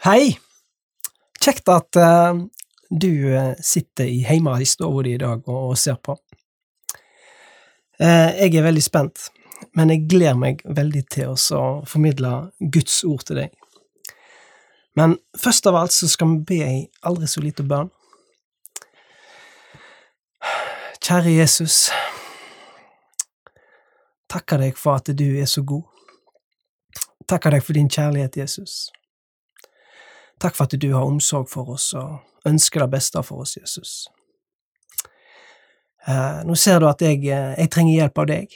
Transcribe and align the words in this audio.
Hei! 0.00 0.38
Kjekt 1.44 1.68
at 1.68 1.96
uh, 2.00 2.38
du 2.88 3.34
eh, 3.36 3.50
sitter 3.60 4.06
i 4.08 4.22
hjemme 4.24 4.54
i 4.56 4.64
stua 4.64 5.02
di 5.04 5.10
i 5.12 5.18
dag 5.20 5.42
og, 5.44 5.58
og 5.70 5.74
ser 5.76 5.98
på. 6.00 6.14
Uh, 8.00 8.30
jeg 8.32 8.54
er 8.56 8.64
veldig 8.64 8.80
spent, 8.80 9.26
men 9.76 9.90
jeg 9.92 10.06
gleder 10.08 10.38
meg 10.40 10.62
veldig 10.64 11.02
til 11.12 11.34
å 11.34 11.66
formidle 11.84 12.30
Guds 12.72 12.94
ord 13.04 13.26
til 13.28 13.42
deg. 13.42 13.52
Men 14.96 15.18
først 15.36 15.68
av 15.68 15.76
alt 15.82 15.92
så 15.92 16.08
skal 16.08 16.32
vi 16.32 16.38
be 16.48 16.60
ei 16.64 16.78
aldri 17.04 17.28
så 17.28 17.42
lita 17.44 17.66
bønn. 17.68 17.90
Kjære 20.96 21.34
Jesus, 21.34 21.90
takker 24.32 24.64
deg 24.64 24.80
for 24.80 24.96
at 24.96 25.12
du 25.12 25.26
er 25.28 25.52
så 25.52 25.60
god. 25.60 25.84
Takker 27.28 27.52
deg 27.58 27.68
for 27.68 27.76
din 27.76 27.92
kjærlighet, 27.92 28.40
Jesus. 28.40 28.88
Takk 30.40 30.56
for 30.56 30.64
at 30.64 30.80
du 30.80 30.92
har 30.92 31.04
omsorg 31.04 31.50
for 31.52 31.74
oss 31.74 31.92
og 31.98 32.48
ønsker 32.48 32.80
det 32.80 32.94
beste 32.94 33.22
for 33.22 33.44
oss, 33.44 33.58
Jesus. 33.60 34.08
Eh, 36.08 36.40
nå 36.48 36.56
ser 36.56 36.80
du 36.80 36.88
at 36.88 37.02
jeg, 37.04 37.26
eh, 37.28 37.54
jeg 37.58 37.70
trenger 37.72 37.98
hjelp 37.98 38.18
av 38.22 38.28
deg 38.30 38.54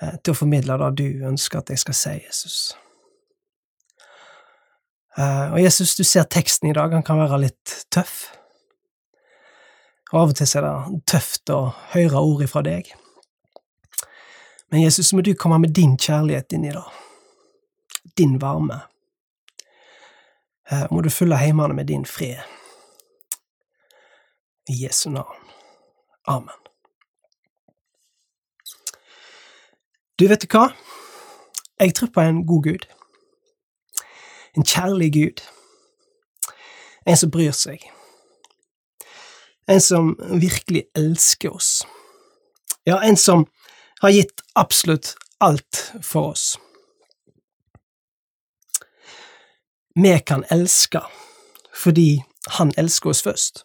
eh, 0.00 0.14
til 0.22 0.32
å 0.32 0.38
formidle 0.38 0.78
det 0.84 0.90
du 1.00 1.26
ønsker 1.26 1.58
at 1.58 1.72
jeg 1.74 1.82
skal 1.82 1.98
si, 1.98 2.18
Jesus. 2.22 2.58
Og 5.16 5.56
Jesus, 5.56 5.94
du 5.96 6.04
ser 6.04 6.26
teksten 6.28 6.68
i 6.68 6.74
dag, 6.76 6.92
han 6.92 7.00
kan 7.02 7.16
være 7.16 7.38
litt 7.40 7.70
tøff. 7.88 8.26
Og 10.12 10.18
av 10.20 10.34
og 10.34 10.36
til 10.36 10.58
er 10.60 10.66
det 10.66 10.98
tøft 11.08 11.48
å 11.54 11.70
høre 11.94 12.20
ord 12.20 12.42
ifra 12.44 12.60
deg. 12.66 12.90
Men 14.68 14.82
Jesus, 14.82 15.14
må 15.16 15.24
du 15.24 15.32
komme 15.32 15.56
med 15.62 15.72
din 15.72 15.96
kjærlighet 15.96 16.52
inn 16.52 16.66
i 16.68 16.74
det, 16.74 16.84
din 18.20 18.36
varme. 18.42 18.82
Eh, 20.70 20.86
må 20.90 21.00
du 21.00 21.10
fylle 21.10 21.38
heimene 21.38 21.74
med 21.74 21.86
din 21.86 22.06
fred. 22.06 22.42
I 24.68 24.84
Jesu 24.84 25.10
navn. 25.10 25.50
Amen. 26.26 26.62
Du, 30.18 30.26
vet 30.26 30.42
du 30.42 30.48
hva? 30.50 30.70
Jeg 31.80 31.94
tror 31.94 32.10
på 32.10 32.20
en 32.24 32.40
god 32.46 32.62
Gud. 32.62 32.86
En 34.56 34.64
kjærlig 34.64 35.12
Gud. 35.12 35.42
En 37.06 37.16
som 37.16 37.30
bryr 37.30 37.52
seg. 37.54 37.84
En 39.68 39.80
som 39.80 40.14
virkelig 40.40 40.86
elsker 40.96 41.54
oss. 41.54 41.86
Ja, 42.86 42.98
en 43.02 43.16
som 43.16 43.46
har 44.00 44.14
gitt 44.14 44.42
absolutt 44.54 45.14
alt 45.38 45.92
for 46.02 46.32
oss. 46.32 46.56
Vi 49.96 50.18
kan 50.26 50.44
elske 50.50 51.00
fordi 51.76 52.24
han 52.58 52.72
elsker 52.76 53.10
oss 53.10 53.22
først. 53.24 53.62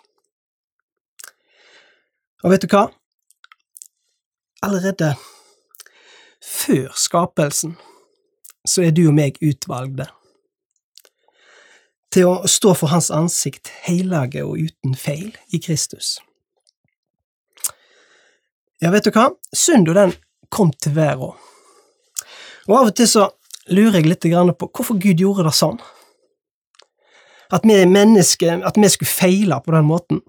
Og 2.44 2.52
vet 2.52 2.64
du 2.64 2.72
hva? 2.72 2.86
Allerede 4.64 5.14
før 6.42 6.96
skapelsen 6.96 7.76
så 8.68 8.88
er 8.88 8.96
du 8.96 9.06
og 9.10 9.16
meg 9.18 9.40
utvalgte 9.44 10.08
til 12.12 12.28
å 12.28 12.48
stå 12.48 12.74
for 12.80 12.92
Hans 12.92 13.12
ansikt 13.12 13.72
hellige 13.86 14.44
og 14.48 14.60
uten 14.60 14.96
feil 14.96 15.32
i 15.52 15.60
Kristus. 15.64 16.18
Ja, 18.82 18.92
vet 18.92 19.06
du 19.08 19.12
hva? 19.16 19.30
Synda, 19.56 19.94
den 19.94 20.16
kom 20.50 20.72
til 20.74 20.96
verden. 20.96 21.36
Og 22.68 22.78
av 22.78 22.90
og 22.90 22.96
til 22.96 23.08
så 23.10 23.30
lurer 23.72 24.00
jeg 24.00 24.10
litt 24.10 24.28
på 24.58 24.72
hvorfor 24.72 25.00
Gud 25.00 25.20
gjorde 25.20 25.48
det 25.48 25.60
sånn. 25.60 25.80
At 27.52 27.66
vi 27.68 27.86
mennesker 27.86 28.64
at 28.68 28.78
vi 28.80 28.90
skulle 28.90 29.12
feile 29.12 29.60
på 29.66 29.74
den 29.76 29.86
måten. 29.86 30.22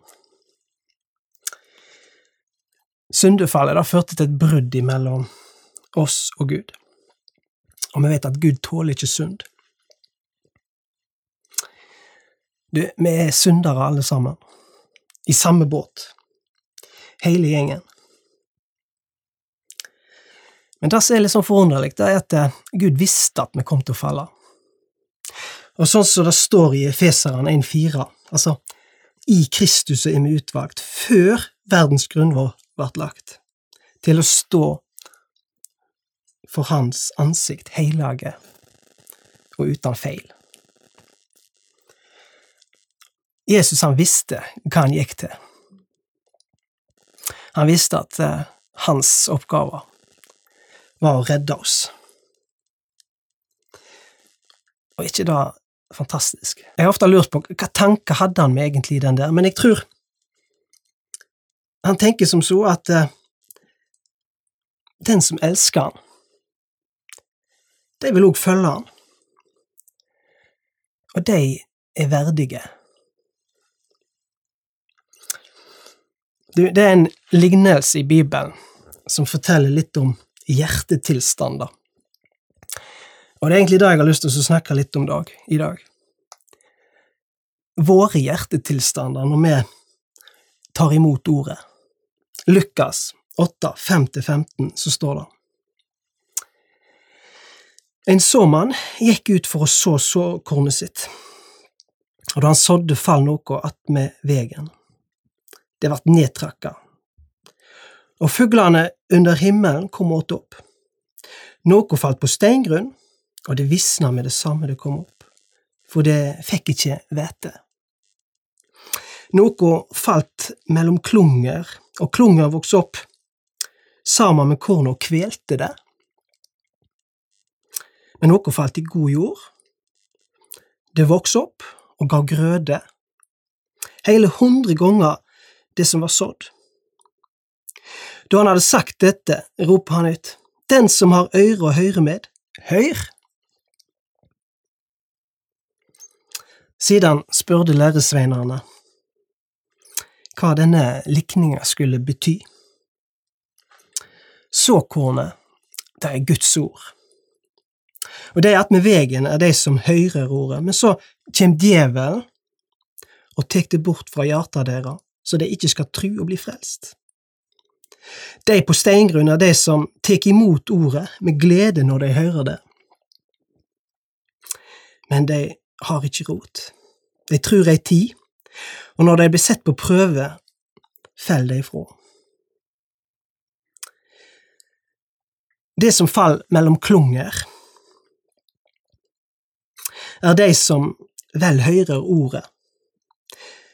Syndefallet 3.15 3.77
da 3.77 3.85
førte 3.85 4.17
til 4.17 4.27
et 4.27 4.39
brudd 4.41 4.75
mellom 4.83 5.29
oss 6.01 6.31
og 6.41 6.49
Gud. 6.49 6.73
Og 7.93 8.03
vi 8.03 8.13
vet 8.15 8.27
at 8.27 8.41
Gud 8.41 8.59
tåler 8.65 8.97
ikke 8.97 9.11
synd. 9.11 9.45
Du, 12.73 12.81
vi 12.81 13.11
er 13.11 13.31
syndere 13.37 13.87
alle 13.87 14.03
sammen. 14.03 14.37
I 15.29 15.33
samme 15.37 15.67
båt. 15.67 16.09
Hele 17.23 17.49
gjengen. 17.53 17.83
Men 20.81 20.91
det 20.91 21.03
som 21.05 21.15
er 21.15 21.23
litt 21.23 21.31
sånn 21.31 21.47
forunderlig, 21.47 21.93
det 21.95 22.07
er 22.09 22.17
at 22.19 22.63
Gud 22.73 22.97
visste 22.99 23.45
at 23.45 23.53
vi 23.55 23.63
kom 23.63 23.85
til 23.85 23.95
å 23.95 24.01
falle. 24.01 24.25
Og 25.83 25.89
sånn 25.91 26.05
som 26.07 26.29
det 26.29 26.37
står 26.39 26.77
i 26.79 26.85
Efeseren 26.87 27.49
1,4, 27.51 28.05
altså 28.31 28.55
i 29.27 29.41
Kristus 29.51 30.05
er 30.07 30.21
vi 30.23 30.37
utvalgt 30.39 30.79
før 30.79 31.43
verdens 31.71 32.07
grunnvår 32.11 32.53
ble 32.79 32.87
lagt, 33.03 33.41
til 34.07 34.23
å 34.23 34.27
stå 34.27 34.67
for 36.53 36.71
Hans 36.71 37.09
ansikt, 37.19 37.73
hellige 37.75 38.37
og 39.59 39.73
uten 39.73 39.99
feil. 39.99 40.23
Jesus 43.51 43.83
han 43.83 43.97
visste 43.99 44.39
hva 44.63 44.85
han 44.85 44.95
gikk 44.95 45.17
til. 45.25 45.33
Han 47.59 47.67
visste 47.69 47.99
at 47.99 48.21
eh, 48.23 48.45
hans 48.87 49.11
oppgave 49.33 49.83
var 51.03 51.19
å 51.19 51.27
redde 51.27 51.59
oss. 51.59 51.91
Og 54.95 55.11
ikke 55.11 55.27
da 55.27 55.41
fantastisk? 55.97 56.63
Jeg 56.77 56.85
har 56.85 56.93
ofte 56.93 57.09
lurt 57.11 57.31
på 57.33 57.43
hva 57.49 57.69
tanker 57.75 58.19
hadde 58.21 58.45
han 58.45 58.55
med 58.55 58.71
egentlig 58.71 59.03
den 59.05 59.19
der, 59.19 59.33
men 59.35 59.49
jeg 59.49 59.57
tror 59.59 59.83
han 61.87 61.99
tenker 61.99 62.29
som 62.31 62.43
så 62.47 62.61
at 62.71 62.91
uh, 62.95 63.09
den 65.03 65.23
som 65.23 65.41
elsker 65.43 65.89
han, 65.89 65.99
de 68.03 68.13
vil 68.15 68.29
òg 68.29 68.39
følge 68.39 68.71
han, 68.71 68.87
og 71.17 71.27
de 71.27 71.41
er 71.99 72.09
verdige 72.11 72.63
det 76.57 76.79
er 76.79 76.93
en 76.93 77.09
lignelse 77.31 77.99
i 77.99 78.05
Bibelen 78.05 78.53
som 79.07 79.27
forteller 79.27 79.73
litt 79.73 79.97
om 79.97 80.13
hjertetilstander. 80.47 81.71
Og 83.43 83.51
det 83.51 83.57
er 83.57 83.59
egentlig 83.59 83.81
det 83.83 83.91
jeg 83.91 84.01
har 84.01 84.07
lyst 84.07 84.23
til 84.23 84.31
å 84.31 84.45
snakke 84.47 84.77
litt 84.79 84.97
om 84.97 85.07
dag, 85.09 85.31
i 85.51 85.59
dag. 85.59 85.81
Våre 87.83 88.21
hjertetilstander 88.23 89.27
når 89.27 89.43
vi 89.43 89.55
tar 90.79 90.95
imot 90.95 91.29
ordet. 91.29 91.59
Lukas 92.47 93.11
8, 93.41 93.75
5-15, 93.79 94.71
så 94.79 94.93
står 94.95 95.19
det. 95.19 95.27
En 98.13 98.21
såmann 98.23 98.73
gikk 99.01 99.31
ut 99.31 99.51
for 99.51 99.67
å 99.67 99.71
så 99.71 99.97
såkornet 100.03 100.75
sitt, 100.75 101.09
og 102.35 102.43
da 102.43 102.51
han 102.51 102.59
sådde, 102.59 102.97
fall 102.99 103.27
noe 103.27 103.61
attmed 103.63 104.17
vegen 104.27 104.71
det 105.83 105.91
vart 105.91 106.07
nedtrakka. 106.07 106.77
Og 108.23 108.31
fuglene 108.31 108.87
under 109.13 109.39
himmelen 109.39 109.89
kom 109.91 110.13
åt 110.15 110.31
opp. 110.35 110.55
Noe 111.67 111.99
falt 111.99 112.21
på 112.23 112.31
steingrunn, 112.31 112.93
og 113.49 113.59
det 113.59 113.69
visna 113.71 114.13
med 114.15 114.29
det 114.29 114.35
samme 114.35 114.69
det 114.71 114.79
kom 114.79 115.01
opp, 115.03 115.25
for 115.89 116.07
det 116.07 116.45
fikk 116.47 116.75
ikke 116.75 116.99
vete. 117.17 117.53
Noe 119.33 119.77
falt 119.97 120.51
mellom 120.69 120.99
klunger, 121.01 121.69
og 122.01 122.13
klunger 122.13 122.53
vokste 122.53 122.79
opp 122.79 123.01
sammen 124.05 124.51
med 124.51 124.61
kornet 124.61 124.95
og 124.95 125.01
kvelte 125.03 125.59
det. 125.61 125.73
Men 128.21 128.33
noe 128.33 128.55
falt 128.55 128.79
i 128.79 128.85
god 128.87 129.11
jord. 129.11 129.45
Det 130.93 131.09
vokste 131.09 131.43
opp 131.43 131.65
og 131.99 132.11
ga 132.13 132.21
grøde. 132.29 132.81
Hele 134.07 134.29
hundre 134.39 134.77
ganger 134.79 135.19
det 135.79 135.87
som 135.89 136.05
var 136.05 136.13
sådd. 136.13 136.51
Da 138.31 138.41
han 138.41 138.51
hadde 138.53 138.65
sagt 138.65 139.01
dette, 139.03 139.43
roper 139.61 139.99
han 139.99 140.13
ut, 140.15 140.37
Den 140.71 140.89
som 140.89 141.13
har 141.13 141.29
øre 141.37 141.69
å 141.69 141.75
høre 141.77 142.01
med, 142.01 142.29
hør! 142.71 143.01
Siden 146.83 147.23
spurte 147.31 147.77
læresveinerne 147.77 148.59
hva 150.39 150.55
denne 150.59 150.87
likninga 151.07 151.61
skulle 151.69 152.01
bety. 152.03 152.39
Såkornet, 154.53 155.37
det 156.03 156.11
er 156.11 156.25
Guds 156.27 156.57
ord. 156.57 156.83
Og 158.35 158.43
de 158.43 158.57
attmed 158.59 158.83
vegen 158.83 159.29
er 159.29 159.39
de 159.39 159.53
som 159.55 159.79
hører 159.79 160.33
ordet, 160.33 160.63
men 160.65 160.75
så 160.75 160.97
kjem 161.31 161.55
djevelen 161.61 162.25
og 163.37 163.49
tek 163.49 163.71
det 163.73 163.83
bort 163.85 164.11
fra 164.13 164.27
hjarta 164.27 164.65
deira, 164.67 164.97
så 165.25 165.39
de 165.39 165.49
ikke 165.49 165.71
skal 165.71 165.89
tru 165.95 166.11
og 166.19 166.27
bli 166.29 166.37
frelst. 166.41 166.97
De 168.49 168.59
på 168.67 168.75
steingrunn 168.75 169.31
er 169.31 169.39
de 169.39 169.53
som 169.55 169.87
tek 170.03 170.27
imot 170.27 170.73
ordet 170.75 171.07
med 171.21 171.39
glede 171.41 171.85
når 171.87 172.07
de 172.07 172.13
hører 172.19 172.45
det. 172.51 172.59
men 175.13 175.27
de 175.29 175.41
har 175.89 176.05
ikke 176.07 176.29
rot. 176.31 176.71
De 177.31 177.39
tror 177.39 177.69
ei 177.71 177.79
tid, 177.79 178.13
og 178.99 179.07
når 179.09 179.23
de 179.23 179.29
blir 179.33 179.43
sett 179.43 179.63
på 179.65 179.75
prøve, 179.79 180.29
faller 181.19 181.57
de 181.57 181.63
ifra. 181.63 181.85
Det 185.83 185.93
som 185.95 186.11
faller 186.11 186.45
mellom 186.53 186.77
klunger, 186.79 187.33
er 190.23 190.35
de 190.39 190.53
som 190.55 190.93
vel 191.35 191.63
hører 191.65 191.99
ordet, 191.99 192.45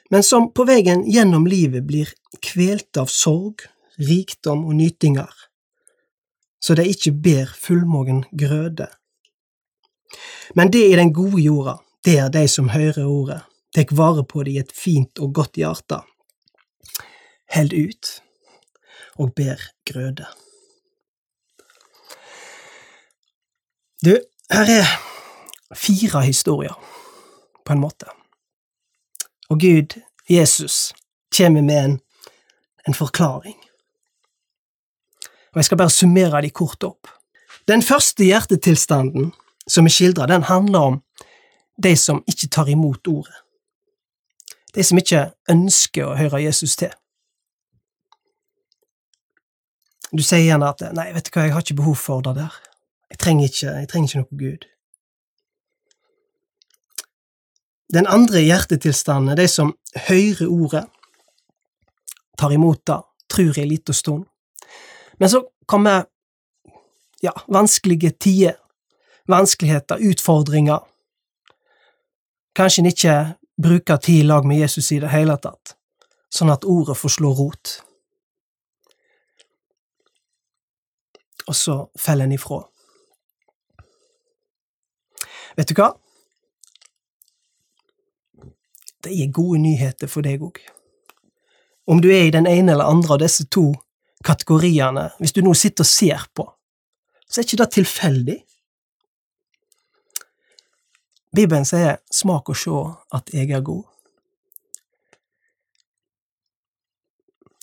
men 0.09 0.25
som 0.25 0.47
på 0.57 0.65
veien 0.65 1.03
gjennom 1.05 1.45
livet 1.47 1.85
blir 1.85 2.15
kvelt 2.41 2.97
av 2.97 3.11
sorg, 3.13 3.67
rikdom 3.99 4.63
og 4.65 4.79
nytinger, 4.79 5.33
så 6.63 6.77
de 6.79 6.87
ikke 6.89 7.13
ber 7.13 7.51
fullmogen 7.53 8.23
grøde. 8.33 8.89
Men 10.57 10.73
det 10.73 10.87
i 10.89 10.97
den 10.97 11.13
gode 11.13 11.43
jorda, 11.43 11.77
det 12.05 12.19
er 12.19 12.29
de 12.29 12.49
som 12.49 12.69
hører 12.69 13.05
ordet, 13.07 13.41
tek 13.75 13.93
vare 13.93 14.25
på 14.25 14.43
det 14.47 14.55
i 14.55 14.61
et 14.63 14.73
fint 14.75 15.19
og 15.19 15.35
godt 15.35 15.59
hjerte, 15.61 16.01
held 17.53 17.75
ut 17.75 18.13
og 19.19 19.33
ber 19.37 19.61
grøde. 19.89 20.27
Du, 24.05 24.15
her 24.53 24.71
er 24.71 24.93
fire 25.75 26.23
historier, 26.23 26.75
på 27.65 27.75
en 27.75 27.83
måte. 27.83 28.07
Og 29.51 29.61
Gud, 29.61 29.99
Jesus, 30.31 30.93
kommer 31.37 31.63
med 31.63 31.85
en, 31.85 32.01
en 32.89 32.95
forklaring. 32.95 33.57
Og 35.53 35.61
jeg 35.61 35.65
skal 35.65 35.79
bare 35.81 35.91
summere 35.91 36.43
de 36.43 36.51
kort 36.51 36.85
opp. 36.85 37.11
Den 37.69 37.83
første 37.83 38.25
hjertetilstanden 38.25 39.33
som 39.69 39.85
er 39.85 39.93
skildra, 39.93 40.27
den 40.27 40.47
handler 40.49 40.79
om 40.79 41.03
de 41.83 41.97
som 41.97 42.23
ikke 42.27 42.49
tar 42.49 42.69
imot 42.69 43.07
ordet. 43.09 43.35
De 44.75 44.85
som 44.85 44.99
ikke 44.99 45.31
ønsker 45.51 46.07
å 46.07 46.17
høre 46.19 46.43
Jesus 46.43 46.77
til. 46.77 46.93
Du 50.13 50.23
sier 50.23 50.47
gjerne 50.47 50.69
at 50.69 50.81
'nei, 50.81 51.13
vet 51.13 51.27
du 51.27 51.31
hva, 51.31 51.45
jeg 51.45 51.53
har 51.53 51.61
ikke 51.61 51.81
behov 51.83 51.97
for 51.97 52.21
det 52.21 52.37
der'. 52.37 52.61
Jeg 53.11 53.19
trenger 53.19 53.45
ikke, 53.45 53.67
jeg 53.67 53.89
trenger 53.89 54.09
ikke 54.09 54.19
noe 54.19 54.39
Gud. 54.39 54.65
Den 57.93 58.07
andre 58.07 58.41
hjertetilstanden 58.41 59.33
er 59.33 59.37
de 59.37 59.49
som 59.49 59.77
hører 60.09 60.49
ordet, 60.49 60.85
tar 62.39 62.53
imot 62.53 62.87
det, 62.87 63.01
tror 63.29 63.59
ei 63.59 63.65
lita 63.65 63.93
stund, 63.93 64.27
men 65.19 65.29
så 65.29 65.41
kommer 65.67 66.05
ja, 67.23 67.33
vanskelige 67.49 68.11
tider, 68.11 68.55
vanskeligheter, 69.29 69.99
utfordringer. 70.11 70.85
Kanskje 72.59 72.83
en 72.83 72.91
ikke 72.91 73.13
bruker 73.63 74.01
tid 74.03 74.25
i 74.25 74.27
lag 74.27 74.47
med 74.47 74.59
Jesus 74.59 74.91
i 74.93 74.99
det 74.99 75.13
hele 75.13 75.37
tatt, 75.39 75.77
sånn 76.35 76.51
at 76.51 76.67
ordet 76.67 76.97
får 76.99 77.13
slå 77.15 77.31
rot. 77.39 77.75
Og 81.47 81.55
så 81.55 81.77
faller 81.99 82.27
en 82.27 82.35
ifra. 82.35 82.59
Vet 85.59 85.71
du 85.71 85.79
hva? 85.79 85.93
Det 89.07 89.15
er 89.15 89.31
gode 89.31 89.63
nyheter 89.63 90.11
for 90.11 90.27
deg 90.27 90.43
òg. 90.43 90.59
Om 91.89 92.03
du 92.03 92.11
er 92.11 92.27
i 92.27 92.35
den 92.35 92.51
ene 92.51 92.75
eller 92.75 92.91
andre 92.91 93.15
av 93.15 93.23
disse 93.23 93.47
to 93.47 93.71
kategoriene, 94.27 95.09
hvis 95.23 95.33
du 95.33 95.41
nå 95.47 95.55
sitter 95.55 95.87
og 95.87 95.91
ser 95.95 96.27
på, 96.35 96.45
så 97.31 97.41
er 97.41 97.47
ikke 97.47 97.63
det 97.63 97.71
tilfeldig. 97.79 98.39
Bibelen 101.39 101.65
sier 101.65 102.01
'smak 102.11 102.49
og 102.49 102.57
sjå 102.57 102.79
at 103.15 103.31
jeg 103.33 103.51
er 103.51 103.61
god'. 103.63 103.87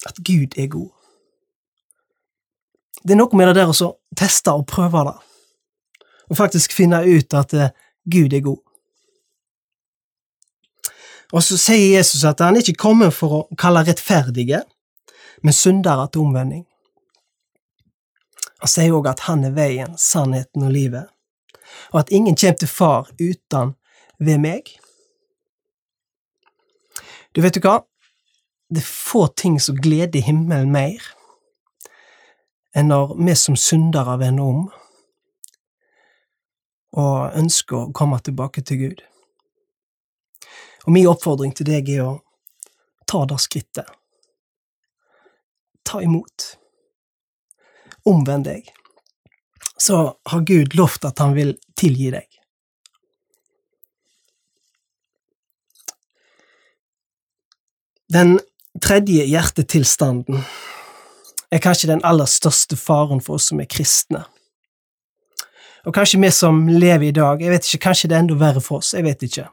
At 0.05 0.15
Gud 0.27 0.55
er 0.57 0.67
god. 0.67 0.91
Det 3.03 3.11
er 3.11 3.19
noe 3.19 3.35
med 3.37 3.47
det 3.47 3.55
der 3.55 3.71
å 3.73 3.89
teste 4.15 4.53
og 4.55 4.63
prøve 4.67 5.01
det, 5.09 5.15
og 6.29 6.37
faktisk 6.37 6.73
finne 6.73 7.01
ut 7.03 7.33
at 7.33 7.53
eh, 7.53 7.73
Gud 8.07 8.33
er 8.33 8.45
god. 8.45 8.61
Og 11.33 11.43
så 11.43 11.57
sier 11.57 11.97
Jesus 11.97 12.23
at 12.23 12.39
han 12.39 12.55
ikke 12.55 12.77
kommer 12.79 13.11
for 13.11 13.35
å 13.39 13.41
kalle 13.59 13.83
rettferdige, 13.83 14.61
men 15.43 15.53
syndere 15.53 16.07
til 16.07 16.21
omvending. 16.21 16.63
Han 18.63 18.71
sier 18.71 18.95
òg 18.95 19.11
at 19.11 19.25
han 19.27 19.43
er 19.43 19.51
veien, 19.51 19.97
sannheten 19.99 20.63
og 20.63 20.71
livet, 20.71 21.11
og 21.93 21.99
at 22.03 22.11
ingen 22.11 22.35
kommer 22.35 22.59
til 22.59 22.71
Far 22.71 23.11
uten 23.19 23.75
ved 24.19 24.39
meg. 24.39 24.71
Du 27.35 27.41
vet 27.43 27.55
du 27.55 27.61
hva, 27.63 27.81
det 28.71 28.81
er 28.81 28.87
få 28.87 29.27
ting 29.27 29.59
som 29.61 29.77
gleder 29.77 30.23
himmelen 30.25 30.71
mer 30.73 31.03
enn 32.75 32.89
når 32.91 33.13
vi 33.15 33.35
som 33.39 33.55
syndere 33.55 34.17
vender 34.19 34.43
om 34.43 34.65
og 36.95 37.35
ønsker 37.39 37.77
å 37.77 37.91
komme 37.95 38.19
tilbake 38.23 38.63
til 38.63 38.79
Gud. 38.79 39.03
Og 40.85 40.93
min 40.95 41.07
oppfordring 41.11 41.55
til 41.55 41.67
deg 41.67 41.89
er 41.91 42.05
å 42.05 42.13
ta 43.09 43.23
det 43.27 43.39
skrittet. 43.43 43.87
Ta 45.85 46.01
imot. 46.03 46.47
Omvend 48.05 48.47
deg. 48.47 48.69
Så 49.77 50.17
har 50.25 50.45
Gud 50.47 50.75
lovt 50.75 51.05
at 51.05 51.19
han 51.19 51.35
vil 51.35 51.55
tilgi 51.77 52.11
deg. 52.13 52.29
Den 58.13 58.37
tredje 58.81 59.25
hjertetilstanden 59.25 60.43
er 61.51 61.61
kanskje 61.63 61.89
den 61.89 62.03
aller 62.05 62.29
største 62.29 62.77
faren 62.79 63.21
for 63.23 63.39
oss 63.39 63.49
som 63.51 63.59
er 63.59 63.69
kristne. 63.71 64.23
Og 65.85 65.93
kanskje 65.93 66.21
vi 66.21 66.31
som 66.33 66.65
lever 66.69 67.09
i 67.09 67.15
dag, 67.15 67.41
jeg 67.41 67.51
vet 67.53 67.67
ikke, 67.67 67.83
kanskje 67.89 68.09
det 68.09 68.17
er 68.17 68.25
enda 68.25 68.37
verre 68.39 68.63
for 68.63 68.81
oss, 68.81 68.93
jeg 68.95 69.05
vet 69.05 69.25
ikke. 69.27 69.47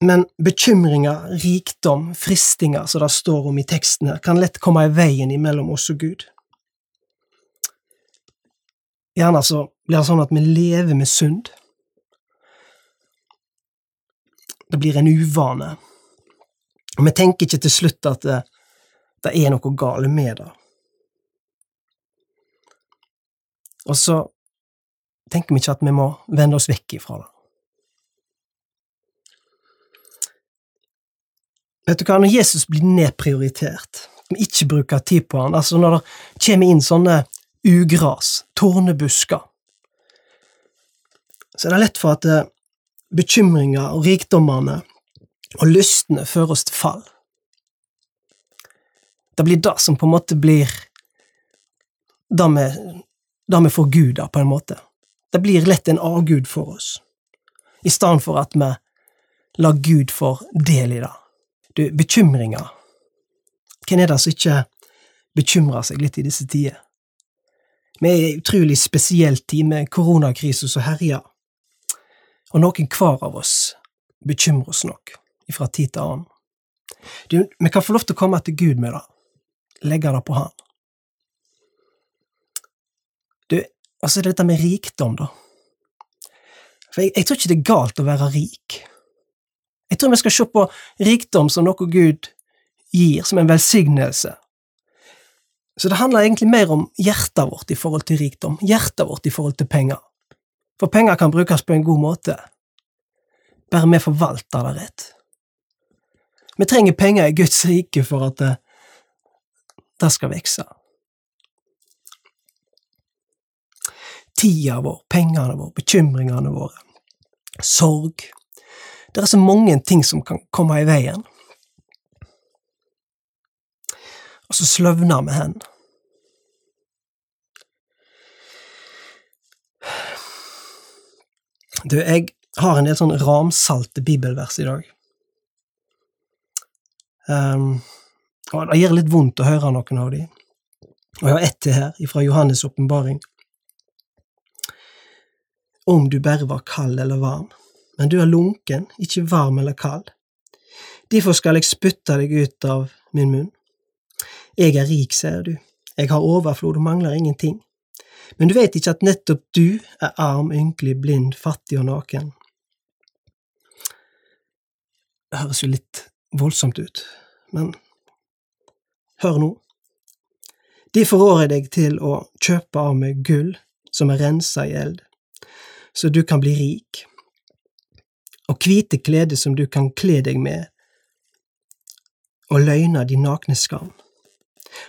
Men 0.00 0.24
bekymringer, 0.42 1.28
rikdom, 1.42 2.14
fristinger, 2.16 2.86
som 2.88 3.04
det 3.04 3.10
står 3.12 3.50
om 3.50 3.58
i 3.60 3.66
teksten 3.68 4.08
her, 4.08 4.20
kan 4.24 4.40
lett 4.40 4.58
komme 4.58 4.86
i 4.88 4.92
veien 4.96 5.30
imellom 5.30 5.70
oss 5.74 5.90
og 5.92 6.00
Gud. 6.00 6.24
Gjerne 9.20 9.42
så 9.44 9.66
blir 9.84 9.98
det 9.98 10.06
sånn 10.08 10.22
at 10.22 10.30
vi 10.32 10.40
lever 10.40 10.96
med 10.96 11.08
synd. 11.08 11.50
Det 14.70 14.78
blir 14.80 14.96
en 14.96 15.10
uvane. 15.10 15.74
Og 16.96 17.04
vi 17.04 17.12
tenker 17.16 17.44
ikke 17.44 17.60
til 17.66 17.74
slutt 17.74 18.08
at 18.08 18.24
det, 18.24 18.38
det 19.26 19.32
er 19.36 19.52
noe 19.52 19.72
galt 19.76 20.08
med 20.08 20.40
det. 20.40 20.48
Og 23.90 23.98
så 23.98 24.22
tenker 25.32 25.54
vi 25.54 25.60
ikke 25.62 25.74
at 25.76 25.84
vi 25.84 25.92
må 25.94 26.06
vende 26.28 26.56
oss 26.56 26.68
vekk 26.70 26.96
ifra 26.98 27.18
det. 27.20 27.28
Vet 31.90 32.00
du 32.00 32.06
hva, 32.06 32.20
når 32.22 32.30
Jesus 32.30 32.66
blir 32.70 32.84
nedprioritert, 32.86 34.04
vi 34.30 34.44
ikke 34.44 34.68
bruker 34.70 35.00
tid 35.02 35.26
på 35.28 35.40
han, 35.42 35.56
altså 35.58 35.80
når 35.80 35.96
det 35.96 36.02
kommer 36.46 36.70
inn 36.70 36.82
sånne 36.84 37.16
ugras, 37.66 38.44
tårnebusker. 38.54 39.40
så 41.56 41.68
det 41.68 41.74
er 41.74 41.82
lett 41.82 41.98
for 42.00 42.16
at 42.16 42.24
eh, 42.24 42.46
bekymringer 43.12 43.92
og 43.92 44.06
rikdommene 44.06 44.80
og 45.58 45.66
lystene 45.66 46.24
fører 46.26 46.54
oss 46.54 46.64
til 46.64 46.76
fall. 46.76 47.02
Det 49.36 49.44
blir 49.44 49.60
det 49.60 49.76
som 49.80 49.96
på 49.96 50.06
en 50.06 50.14
måte 50.14 50.36
blir 50.36 50.70
det 52.30 52.48
vi, 53.60 53.70
får 53.70 53.86
Gud 53.90 54.18
av, 54.18 54.28
på 54.28 54.40
en 54.40 54.46
måte. 54.46 54.78
Det 55.32 55.38
blir 55.38 55.66
lett 55.66 55.88
en 55.88 55.98
avgud 55.98 56.48
for 56.48 56.76
oss, 56.76 57.02
i 57.82 57.90
stedet 57.90 58.22
for 58.22 58.38
at 58.38 58.54
vi 58.54 58.70
lar 59.58 59.72
Gud 59.72 60.10
få 60.10 60.38
del 60.54 60.92
i 60.92 61.00
det. 61.00 61.12
Du, 61.74 61.90
bekymringer. 61.90 62.68
Hvem 63.88 64.04
er 64.04 64.10
det 64.10 64.20
som 64.22 64.30
ikke 64.30 64.60
bekymrer 65.34 65.82
seg 65.86 66.02
litt 66.02 66.18
i 66.18 66.26
disse 66.26 66.46
tider? 66.46 66.78
Vi 68.00 68.08
er 68.08 68.16
i 68.16 68.32
en 68.32 68.38
utrolig 68.40 68.78
spesiell 68.80 69.36
tid 69.36 69.66
med 69.68 69.90
koronakrisen 69.92 70.68
som 70.72 70.84
herjer, 70.86 71.20
og 72.50 72.62
noen 72.62 72.88
hver 72.88 73.20
av 73.26 73.36
oss 73.36 73.74
bekymrer 74.24 74.72
oss 74.72 74.86
nok 74.88 75.12
fra 75.52 75.66
tid 75.68 75.92
til 75.92 76.06
annen. 76.06 76.26
Du, 77.28 77.42
vi 77.44 77.70
kan 77.72 77.84
få 77.84 77.92
lov 77.96 78.06
til 78.06 78.16
å 78.16 78.20
komme 78.20 78.40
til 78.44 78.56
Gud 78.56 78.80
med 78.80 78.94
det, 78.94 79.02
legge 79.90 80.12
det 80.14 80.22
på 80.24 80.36
Han. 80.38 80.52
Du, 83.50 83.58
altså 84.02 84.22
dette 84.24 84.46
med 84.46 84.60
rikdom, 84.62 85.16
da. 85.18 85.28
For 86.90 87.04
jeg, 87.04 87.12
jeg 87.16 87.26
tror 87.26 87.38
ikke 87.38 87.50
det 87.52 87.58
er 87.58 87.68
galt 87.68 88.02
å 88.02 88.06
være 88.06 88.30
rik. 88.34 88.80
Jeg 89.90 89.98
tror 89.98 90.12
vi 90.12 90.20
skal 90.22 90.34
se 90.34 90.46
på 90.46 90.66
rikdom 91.02 91.50
som 91.50 91.66
noe 91.66 91.90
Gud 91.90 92.30
gir, 92.94 93.26
som 93.26 93.42
en 93.42 93.50
velsignelse. 93.50 94.36
Så 95.80 95.88
det 95.88 95.96
handler 95.96 96.20
egentlig 96.20 96.48
mer 96.48 96.70
om 96.70 96.82
hjertet 97.00 97.46
vårt 97.48 97.70
i 97.72 97.76
forhold 97.78 98.02
til 98.04 98.18
rikdom, 98.20 98.58
hjertet 98.60 99.06
vårt 99.08 99.24
i 99.26 99.30
forhold 99.32 99.54
til 99.56 99.68
penger. 99.70 100.02
For 100.80 100.92
penger 100.92 101.16
kan 101.16 101.32
brukes 101.32 101.62
på 101.64 101.72
en 101.72 101.84
god 101.84 102.00
måte, 102.02 102.34
bare 103.72 103.88
vi 103.88 104.00
forvalter 104.04 104.66
det 104.66 104.74
rett. 104.76 105.06
Vi 106.60 106.68
trenger 106.68 106.92
penger 106.92 107.30
i 107.30 107.32
Guds 107.32 107.64
rike 107.64 108.04
for 108.04 108.26
at 108.26 108.36
det, 108.42 108.50
det 110.04 110.12
skal 110.12 110.34
vokse. 110.34 110.66
Tida 114.36 114.82
vår, 114.84 115.00
pengene 115.08 115.56
våre, 115.56 115.72
bekymringene 115.80 116.52
våre, 116.52 116.84
sorg 117.64 118.28
Det 119.14 119.24
er 119.24 119.26
så 119.26 119.40
mange 119.40 119.80
ting 119.80 120.04
som 120.04 120.20
kan 120.22 120.44
komme 120.52 120.76
i 120.82 120.84
veien. 120.86 121.24
Og 124.50 124.58
så 124.58 124.66
sløvner 124.66 125.22
vi 125.22 125.36
hen. 125.36 125.54
Du, 131.84 131.96
jeg 131.96 132.28
har 132.58 132.78
en 132.78 132.88
del 132.88 132.98
sånn 132.98 133.14
ramsalte 133.22 134.02
bibelvers 134.04 134.58
i 134.60 134.66
dag. 134.66 134.88
Um, 137.30 137.78
og 138.50 138.72
det 138.72 138.80
gjør 138.80 138.96
litt 138.98 139.12
vondt 139.12 139.40
å 139.40 139.46
høre 139.46 139.70
noen 139.72 140.02
av 140.02 140.10
de. 140.12 140.24
Og 141.20 141.28
jeg 141.28 141.36
har 141.36 141.46
ett 141.46 141.60
til 141.62 141.76
her, 141.76 141.94
fra 142.10 142.24
Johannes' 142.26 142.64
åpenbaring. 142.66 143.20
Om 145.86 146.10
du 146.10 146.18
bare 146.20 146.48
var 146.50 146.66
kald 146.66 147.00
eller 147.00 147.22
varm, 147.22 147.46
men 147.98 148.10
du 148.10 148.18
er 148.20 148.28
lunken, 148.28 148.88
ikke 148.98 149.28
varm 149.30 149.62
eller 149.62 149.78
kald. 149.78 150.10
Derfor 151.10 151.34
skal 151.38 151.58
jeg 151.58 151.68
spytte 151.68 152.18
deg 152.18 152.34
ut 152.34 152.66
av 152.66 152.90
min 153.16 153.30
munn. 153.30 153.48
Jeg 154.60 154.76
er 154.76 154.84
rik, 154.84 155.14
sier 155.16 155.40
du, 155.40 155.54
jeg 155.96 156.10
har 156.10 156.20
overflod 156.20 156.76
og 156.76 156.84
mangler 156.84 157.14
ingenting. 157.16 157.62
Men 158.36 158.50
du 158.50 158.54
vet 158.54 158.74
ikke 158.76 158.92
at 158.92 159.02
nettopp 159.02 159.40
du 159.56 159.80
er 160.04 160.12
arm, 160.20 160.50
ynkelig, 160.52 160.98
blind, 161.00 161.32
fattig 161.32 161.78
og 161.80 161.86
naken. 161.88 162.32
Det 165.30 165.40
høres 165.40 165.62
jo 165.62 165.70
litt 165.70 166.02
voldsomt 166.36 166.78
ut, 166.78 167.02
men 167.56 167.72
hør 169.24 169.38
nå. 169.40 169.50
Derfor 170.94 171.22
rår 171.22 171.40
jeg 171.44 171.52
deg 171.54 171.70
til 171.72 171.96
å 172.02 172.12
kjøpe 172.42 172.82
av 172.82 172.98
meg 172.98 173.22
gull 173.24 173.54
som 173.94 174.10
er 174.12 174.20
rensa 174.20 174.66
i 174.66 174.74
eld, 174.76 175.00
så 175.96 176.12
du 176.12 176.20
kan 176.26 176.42
bli 176.42 176.52
rik, 176.58 177.04
og 178.50 178.58
hvite 178.60 178.98
klede 179.00 179.38
som 179.38 179.56
du 179.56 179.64
kan 179.70 179.88
kle 179.94 180.20
deg 180.26 180.36
med, 180.42 180.68
og 182.50 182.66
løgna 182.66 183.06
din 183.06 183.22
nakne 183.24 183.56
skam, 183.56 183.92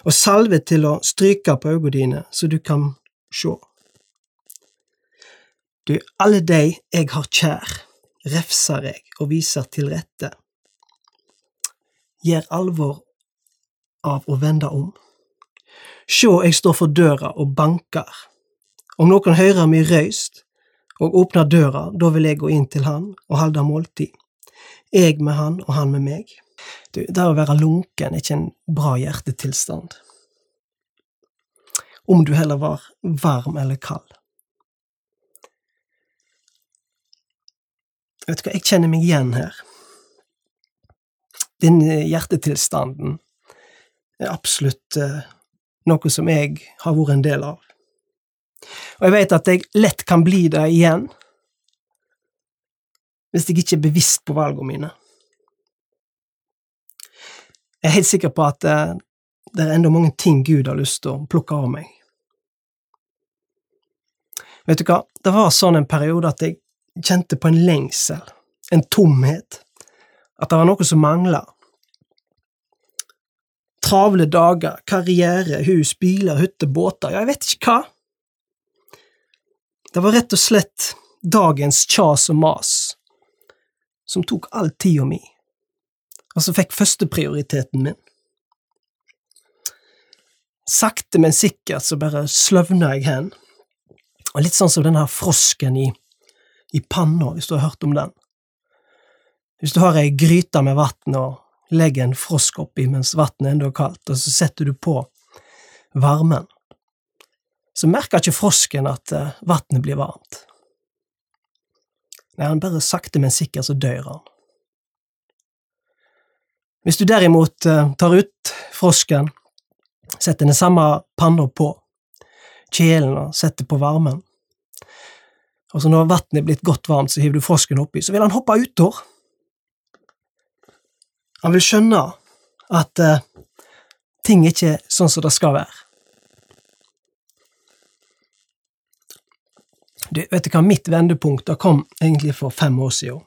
og 0.05 0.13
salve 0.13 0.61
til 0.65 0.85
å 0.85 0.97
stryke 1.05 1.57
på 1.57 1.75
øynene 1.75 1.93
dine, 1.93 2.23
så 2.31 2.47
du 2.47 2.59
kan 2.59 2.93
sjå. 3.33 3.57
Du, 5.87 5.97
alle 6.21 6.41
dei 6.45 6.77
eg 6.93 7.13
har 7.15 7.25
kjær, 7.27 7.71
refser 8.29 8.85
eg 8.93 9.15
og 9.19 9.31
viser 9.31 9.65
til 9.73 9.89
rette. 9.89 10.29
Gjer 12.21 12.45
alvor 12.53 13.01
av 14.05 14.27
å 14.29 14.37
vende 14.37 14.69
om. 14.69 14.91
Sjå, 16.05 16.41
eg 16.45 16.53
står 16.53 16.77
for 16.77 16.93
døra 16.93 17.33
og 17.39 17.55
banker. 17.57 18.09
Om 19.01 19.09
noen 19.09 19.37
høyrer 19.37 19.69
mi 19.69 19.81
røyst 19.87 20.43
og 21.01 21.15
åpner 21.23 21.47
døra, 21.49 21.87
da 21.93 22.11
vil 22.13 22.29
eg 22.29 22.41
gå 22.43 22.51
inn 22.53 22.67
til 22.69 22.85
han 22.85 23.11
og 23.29 23.39
halde 23.39 23.63
måltid. 23.65 24.13
Eg 24.93 25.21
med 25.23 25.37
han 25.39 25.61
og 25.65 25.73
han 25.73 25.93
med 25.95 26.05
meg. 26.05 26.33
Du, 26.91 27.03
det 27.07 27.23
å 27.23 27.35
være 27.37 27.59
lunken 27.59 28.15
er 28.15 28.23
ikke 28.23 28.37
en 28.37 28.49
bra 28.67 28.95
hjertetilstand 28.99 29.95
om 32.11 32.25
du 32.25 32.33
heller 32.35 32.57
var 32.59 32.81
varm 33.01 33.57
eller 33.57 33.77
kald. 33.79 34.09
Vet 38.27 38.41
du 38.41 38.47
hva, 38.47 38.55
jeg 38.55 38.65
kjenner 38.67 38.91
meg 38.91 39.05
igjen 39.05 39.33
her. 39.37 39.55
Den 41.61 41.79
hjertetilstanden 41.85 43.19
er 44.21 44.33
absolutt 44.33 44.97
uh, 44.99 45.21
noe 45.89 46.11
som 46.13 46.29
jeg 46.29 46.59
har 46.83 46.97
vært 46.97 47.15
en 47.15 47.25
del 47.25 47.45
av. 47.45 47.59
Og 48.99 49.07
jeg 49.07 49.15
vet 49.15 49.35
at 49.37 49.49
jeg 49.49 49.65
lett 49.77 50.05
kan 50.05 50.25
bli 50.25 50.45
det 50.53 50.67
igjen 50.73 51.07
hvis 53.31 53.47
jeg 53.47 53.61
ikke 53.61 53.77
er 53.77 53.85
bevisst 53.85 54.25
på 54.27 54.35
valgene 54.35 54.67
mine. 54.67 54.89
Jeg 57.81 57.89
er 57.89 57.97
helt 57.97 58.07
sikker 58.07 58.29
på 58.35 58.45
at 58.45 58.67
uh, 58.67 58.93
det 59.53 59.65
er 59.65 59.73
enda 59.75 59.89
mange 59.89 60.13
ting 60.17 60.43
Gud 60.45 60.69
har 60.69 60.77
lyst 60.77 61.01
til 61.03 61.15
å 61.15 61.25
plukke 61.29 61.57
av 61.57 61.69
meg. 61.71 61.87
Vet 64.69 64.81
du 64.81 64.85
hva, 64.85 65.01
det 65.23 65.33
var 65.33 65.49
sånn 65.53 65.79
en 65.79 65.89
periode 65.89 66.29
at 66.29 66.43
jeg 66.45 66.59
kjente 67.01 67.39
på 67.39 67.49
en 67.49 67.57
lengsel, 67.65 68.21
en 68.71 68.83
tomhet, 68.93 69.61
at 70.41 70.49
det 70.49 70.59
var 70.59 70.69
noe 70.69 70.85
som 70.85 71.01
mangla. 71.01 71.41
Travle 73.81 74.27
dager, 74.29 74.79
karriere, 74.87 75.63
hus, 75.65 75.95
biler, 75.99 76.37
hytter, 76.39 76.69
båter, 76.69 77.15
ja, 77.15 77.23
jeg 77.23 77.31
vet 77.33 77.49
ikke 77.55 77.73
hva. 77.73 77.81
Det 79.91 80.03
var 80.05 80.15
rett 80.15 80.37
og 80.37 80.39
slett 80.39 80.91
dagens 81.21 81.83
kjas 81.89 82.29
og 82.31 82.37
mas 82.39 82.71
som 84.07 84.23
tok 84.27 84.47
all 84.55 84.71
tida 84.79 85.05
mi, 85.07 85.19
som 86.39 86.55
fikk 86.55 86.71
førsteprioriteten 86.71 87.83
min. 87.83 87.99
Sakte, 90.69 91.19
men 91.19 91.33
sikkert 91.35 91.83
så 91.83 91.97
bare 91.99 92.23
sløvna 92.31 92.93
jeg 92.95 93.07
hen 93.09 93.31
og 94.31 94.45
litt 94.45 94.55
sånn 94.55 94.71
som 94.71 94.85
den 94.85 94.95
her 94.95 95.09
frosken 95.11 95.75
i, 95.75 95.89
i 96.71 96.79
panna, 96.79 97.33
hvis 97.35 97.49
du 97.49 97.57
har 97.57 97.65
hørt 97.65 97.83
om 97.83 97.95
den. 97.97 98.13
Hvis 99.59 99.75
du 99.75 99.81
har 99.83 99.97
ei 99.99 100.13
gryte 100.15 100.61
med 100.63 100.77
vann 100.79 101.17
og 101.19 101.75
legger 101.75 102.07
en 102.07 102.15
frosk 102.17 102.61
oppi 102.63 102.87
mens 102.87 103.13
vannet 103.19 103.51
ennå 103.51 103.69
er 103.69 103.75
kaldt, 103.75 104.03
og 104.07 104.17
så 104.17 104.31
setter 104.31 104.69
du 104.69 104.73
på 104.73 104.95
varmen, 105.99 106.47
så 107.75 107.87
merker 107.91 108.23
ikke 108.23 108.35
frosken 108.35 108.87
at 108.87 109.13
uh, 109.15 109.35
vannet 109.47 109.83
blir 109.83 109.99
varmt. 109.99 110.41
Nei, 112.37 112.47
han 112.47 112.63
bare 112.63 112.81
sakte, 112.83 113.19
men 113.19 113.33
sikkert 113.33 113.67
så 113.67 113.75
dør 113.75 114.07
han. 114.07 114.30
Hvis 116.81 116.97
du 116.97 117.05
derimot 117.05 117.65
uh, 117.69 117.93
tar 117.93 118.15
ut 118.17 118.53
frosken, 118.73 119.29
setter 120.17 120.47
den 120.47 120.57
samme 120.57 121.03
panna 121.17 121.45
på, 121.47 121.69
kjelen 122.73 123.13
og 123.17 123.35
setter 123.37 123.67
på 123.69 123.77
varmen. 123.81 124.21
Og 125.71 125.83
så 125.83 125.91
når 125.91 126.09
vannet 126.09 126.41
er 126.41 126.47
blitt 126.47 126.65
godt 126.65 126.89
varmt, 126.89 127.13
så 127.13 127.21
hiver 127.21 127.37
du 127.37 127.45
frosken 127.45 127.79
oppi, 127.79 128.01
så 128.01 128.15
vil 128.15 128.23
han 128.25 128.33
hoppe 128.33 128.57
utår. 128.63 128.97
Han 131.45 131.53
vil 131.53 131.63
skjønne 131.63 132.01
at 132.81 133.03
uh, 133.03 133.21
ting 134.25 134.45
ikke 134.49 134.75
er 134.75 134.83
sånn 134.89 135.09
som 135.11 135.25
det 135.25 135.33
skal 135.35 135.55
være. 135.59 135.79
Du, 140.11 140.19
vet 140.27 140.43
du 140.43 140.49
hva, 140.51 140.63
mitt 140.65 140.89
vendepunkt 140.91 141.45
da 141.47 141.55
kom 141.55 141.85
egentlig 142.01 142.33
for 142.35 142.51
fem 142.51 142.75
år 142.83 142.91
siden. 142.91 143.21